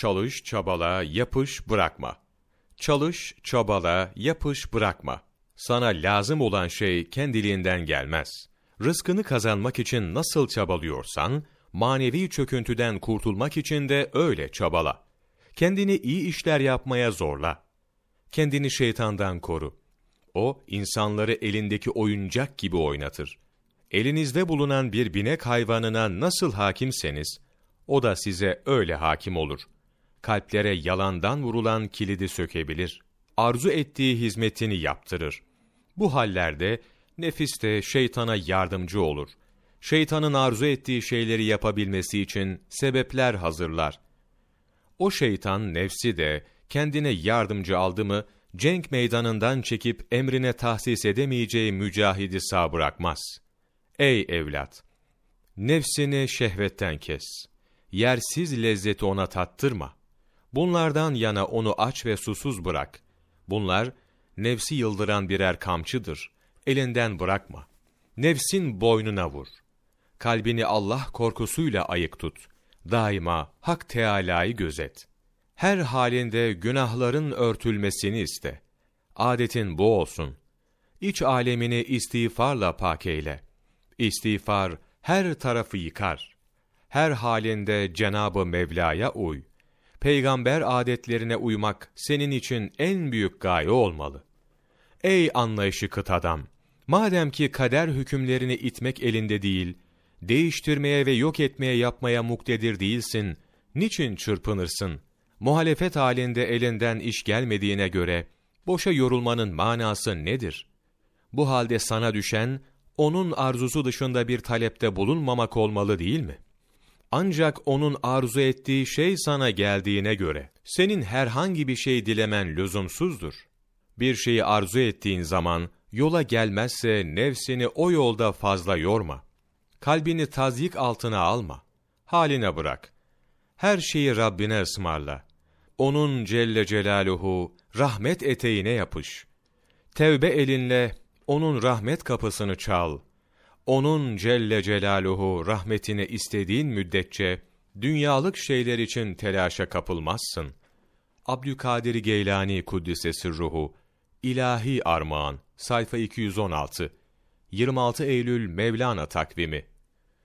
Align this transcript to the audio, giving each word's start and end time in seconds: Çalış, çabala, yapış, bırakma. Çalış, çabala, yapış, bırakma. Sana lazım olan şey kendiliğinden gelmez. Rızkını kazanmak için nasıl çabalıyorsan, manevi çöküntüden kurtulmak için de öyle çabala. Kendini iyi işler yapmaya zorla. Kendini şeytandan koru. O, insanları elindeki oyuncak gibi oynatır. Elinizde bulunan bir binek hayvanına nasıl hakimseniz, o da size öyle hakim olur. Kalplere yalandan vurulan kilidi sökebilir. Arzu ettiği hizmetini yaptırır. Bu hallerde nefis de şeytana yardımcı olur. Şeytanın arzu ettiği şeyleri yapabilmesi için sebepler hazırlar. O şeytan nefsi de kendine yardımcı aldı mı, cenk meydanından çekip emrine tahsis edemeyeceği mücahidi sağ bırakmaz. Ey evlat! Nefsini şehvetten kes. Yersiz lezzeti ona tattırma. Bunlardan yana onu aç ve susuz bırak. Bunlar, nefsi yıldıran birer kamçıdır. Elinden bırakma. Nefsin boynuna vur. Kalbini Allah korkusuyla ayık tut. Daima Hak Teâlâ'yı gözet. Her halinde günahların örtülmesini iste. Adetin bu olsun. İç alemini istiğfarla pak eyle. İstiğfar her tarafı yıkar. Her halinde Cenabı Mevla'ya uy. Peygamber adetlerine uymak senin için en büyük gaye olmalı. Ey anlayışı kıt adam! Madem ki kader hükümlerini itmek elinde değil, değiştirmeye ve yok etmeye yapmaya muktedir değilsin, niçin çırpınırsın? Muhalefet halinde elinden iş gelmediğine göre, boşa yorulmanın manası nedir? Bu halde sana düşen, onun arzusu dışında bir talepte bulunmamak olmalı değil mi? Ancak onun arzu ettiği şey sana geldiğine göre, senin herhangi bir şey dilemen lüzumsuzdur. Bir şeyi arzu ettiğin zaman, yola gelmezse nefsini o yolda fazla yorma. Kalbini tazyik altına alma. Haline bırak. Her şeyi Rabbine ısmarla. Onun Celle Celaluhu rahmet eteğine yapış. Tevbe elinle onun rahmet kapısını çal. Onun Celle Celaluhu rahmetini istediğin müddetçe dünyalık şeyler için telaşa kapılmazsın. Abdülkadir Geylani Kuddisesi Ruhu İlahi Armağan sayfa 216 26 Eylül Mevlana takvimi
Çalış, 0.00 0.44
çabala, 0.44 1.02
yapış, 1.02 1.68
bırakma. 1.68 2.16
Çalış, 2.76 3.34
çabala, 3.42 4.12
yapış, 4.16 4.72
bırakma. 4.72 5.22
Sana 5.56 5.86
lazım 5.86 6.40
olan 6.40 6.68
şey 6.68 7.10
kendiliğinden 7.10 7.86
gelmez. 7.86 8.48
Rızkını 8.84 9.22
kazanmak 9.22 9.78
için 9.78 10.14
nasıl 10.14 10.48
çabalıyorsan, 10.48 11.44
manevi 11.72 12.30
çöküntüden 12.30 12.98
kurtulmak 12.98 13.56
için 13.56 13.88
de 13.88 14.10
öyle 14.12 14.48
çabala. 14.48 15.04
Kendini 15.56 15.96
iyi 15.96 16.28
işler 16.28 16.60
yapmaya 16.60 17.10
zorla. 17.10 17.64
Kendini 18.32 18.70
şeytandan 18.70 19.40
koru. 19.40 19.76
O, 20.34 20.60
insanları 20.66 21.32
elindeki 21.32 21.90
oyuncak 21.90 22.58
gibi 22.58 22.76
oynatır. 22.76 23.38
Elinizde 23.90 24.48
bulunan 24.48 24.92
bir 24.92 25.14
binek 25.14 25.46
hayvanına 25.46 26.20
nasıl 26.20 26.52
hakimseniz, 26.52 27.40
o 27.86 28.02
da 28.02 28.16
size 28.16 28.62
öyle 28.66 28.94
hakim 28.94 29.36
olur. 29.36 29.60
Kalplere 30.22 30.74
yalandan 30.74 31.42
vurulan 31.42 31.88
kilidi 31.88 32.28
sökebilir. 32.28 33.00
Arzu 33.36 33.70
ettiği 33.70 34.16
hizmetini 34.16 34.76
yaptırır. 34.76 35.42
Bu 35.96 36.14
hallerde 36.14 36.80
nefis 37.18 37.62
de 37.62 37.82
şeytana 37.82 38.36
yardımcı 38.36 39.02
olur. 39.02 39.28
Şeytanın 39.80 40.32
arzu 40.32 40.66
ettiği 40.66 41.02
şeyleri 41.02 41.44
yapabilmesi 41.44 42.20
için 42.20 42.62
sebepler 42.68 43.34
hazırlar. 43.34 44.00
O 44.98 45.10
şeytan 45.10 45.74
nefsi 45.74 46.16
de 46.16 46.44
kendine 46.68 47.08
yardımcı 47.08 47.78
aldı 47.78 48.04
mı, 48.04 48.24
cenk 48.56 48.90
meydanından 48.90 49.62
çekip 49.62 50.14
emrine 50.14 50.52
tahsis 50.52 51.04
edemeyeceği 51.04 51.72
mücahidi 51.72 52.40
sağ 52.40 52.72
bırakmaz. 52.72 53.38
Ey 53.98 54.26
evlat! 54.28 54.82
Nefsini 55.56 56.28
şehvetten 56.28 56.98
kes. 56.98 57.24
Yersiz 57.92 58.62
lezzeti 58.62 59.04
ona 59.04 59.26
tattırma. 59.26 59.99
Bunlardan 60.54 61.14
yana 61.14 61.44
onu 61.44 61.74
aç 61.78 62.06
ve 62.06 62.16
susuz 62.16 62.64
bırak. 62.64 63.00
Bunlar, 63.48 63.92
nefsi 64.36 64.74
yıldıran 64.74 65.28
birer 65.28 65.58
kamçıdır. 65.58 66.30
Elinden 66.66 67.18
bırakma. 67.18 67.66
Nefsin 68.16 68.80
boynuna 68.80 69.30
vur. 69.30 69.46
Kalbini 70.18 70.66
Allah 70.66 71.06
korkusuyla 71.12 71.84
ayık 71.84 72.18
tut. 72.18 72.46
Daima 72.90 73.52
Hak 73.60 73.88
Teâlâ'yı 73.88 74.56
gözet. 74.56 75.06
Her 75.54 75.78
halinde 75.78 76.52
günahların 76.52 77.30
örtülmesini 77.30 78.20
iste. 78.20 78.62
Adetin 79.16 79.78
bu 79.78 80.00
olsun. 80.00 80.36
İç 81.00 81.22
alemini 81.22 81.82
istiğfarla 81.82 82.76
pak 82.76 83.06
eyle. 83.06 83.40
İstiğfar 83.98 84.78
her 85.02 85.34
tarafı 85.34 85.76
yıkar. 85.76 86.36
Her 86.88 87.10
halinde 87.10 87.94
Cenabı 87.94 88.46
Mevla'ya 88.46 89.12
uy. 89.12 89.42
Peygamber 90.00 90.80
adetlerine 90.80 91.36
uymak 91.36 91.92
senin 91.94 92.30
için 92.30 92.72
en 92.78 93.12
büyük 93.12 93.40
gaye 93.40 93.70
olmalı. 93.70 94.24
Ey 95.02 95.30
anlayışı 95.34 95.88
kıt 95.88 96.10
adam! 96.10 96.42
Madem 96.86 97.30
ki 97.30 97.50
kader 97.50 97.88
hükümlerini 97.88 98.54
itmek 98.54 99.02
elinde 99.02 99.42
değil, 99.42 99.74
değiştirmeye 100.22 101.06
ve 101.06 101.12
yok 101.12 101.40
etmeye 101.40 101.76
yapmaya 101.76 102.22
muktedir 102.22 102.80
değilsin, 102.80 103.36
niçin 103.74 104.16
çırpınırsın? 104.16 105.00
Muhalefet 105.40 105.96
halinde 105.96 106.44
elinden 106.54 106.98
iş 106.98 107.22
gelmediğine 107.24 107.88
göre, 107.88 108.26
boşa 108.66 108.90
yorulmanın 108.90 109.54
manası 109.54 110.24
nedir? 110.24 110.66
Bu 111.32 111.48
halde 111.48 111.78
sana 111.78 112.14
düşen, 112.14 112.60
onun 112.96 113.32
arzusu 113.32 113.84
dışında 113.84 114.28
bir 114.28 114.38
talepte 114.40 114.96
bulunmamak 114.96 115.56
olmalı 115.56 115.98
değil 115.98 116.20
mi? 116.20 116.38
Ancak 117.12 117.68
onun 117.68 117.96
arzu 118.02 118.40
ettiği 118.40 118.86
şey 118.86 119.16
sana 119.16 119.50
geldiğine 119.50 120.14
göre, 120.14 120.50
senin 120.64 121.02
herhangi 121.02 121.68
bir 121.68 121.76
şey 121.76 122.06
dilemen 122.06 122.56
lüzumsuzdur. 122.56 123.34
Bir 123.98 124.14
şeyi 124.14 124.44
arzu 124.44 124.78
ettiğin 124.78 125.22
zaman, 125.22 125.70
yola 125.92 126.22
gelmezse 126.22 127.02
nefsini 127.06 127.68
o 127.68 127.90
yolda 127.90 128.32
fazla 128.32 128.76
yorma. 128.76 129.24
Kalbini 129.80 130.26
tazyik 130.26 130.76
altına 130.76 131.18
alma. 131.18 131.62
Haline 132.04 132.56
bırak. 132.56 132.92
Her 133.56 133.78
şeyi 133.78 134.16
Rabbine 134.16 134.62
ısmarla. 134.62 135.26
Onun 135.78 136.24
Celle 136.24 136.66
Celaluhu 136.66 137.56
rahmet 137.78 138.22
eteğine 138.22 138.70
yapış. 138.70 139.26
Tevbe 139.94 140.28
elinle 140.28 140.94
onun 141.26 141.62
rahmet 141.62 142.04
kapısını 142.04 142.56
çal. 142.56 142.98
Onun 143.66 144.16
Celle 144.16 144.62
Celaluhu 144.62 145.46
rahmetini 145.46 146.06
istediğin 146.06 146.68
müddetçe 146.68 147.42
dünyalık 147.80 148.36
şeyler 148.36 148.78
için 148.78 149.14
telaşa 149.14 149.68
kapılmazsın. 149.68 150.54
Abdülkadir 151.26 151.94
Geylani 151.94 152.64
Kuddisesi 152.64 153.28
Ruhu 153.28 153.74
İlahi 154.22 154.88
Armağan 154.88 155.38
sayfa 155.56 155.98
216 155.98 156.92
26 157.50 158.04
Eylül 158.04 158.46
Mevlana 158.46 159.06
takvimi 159.06 159.64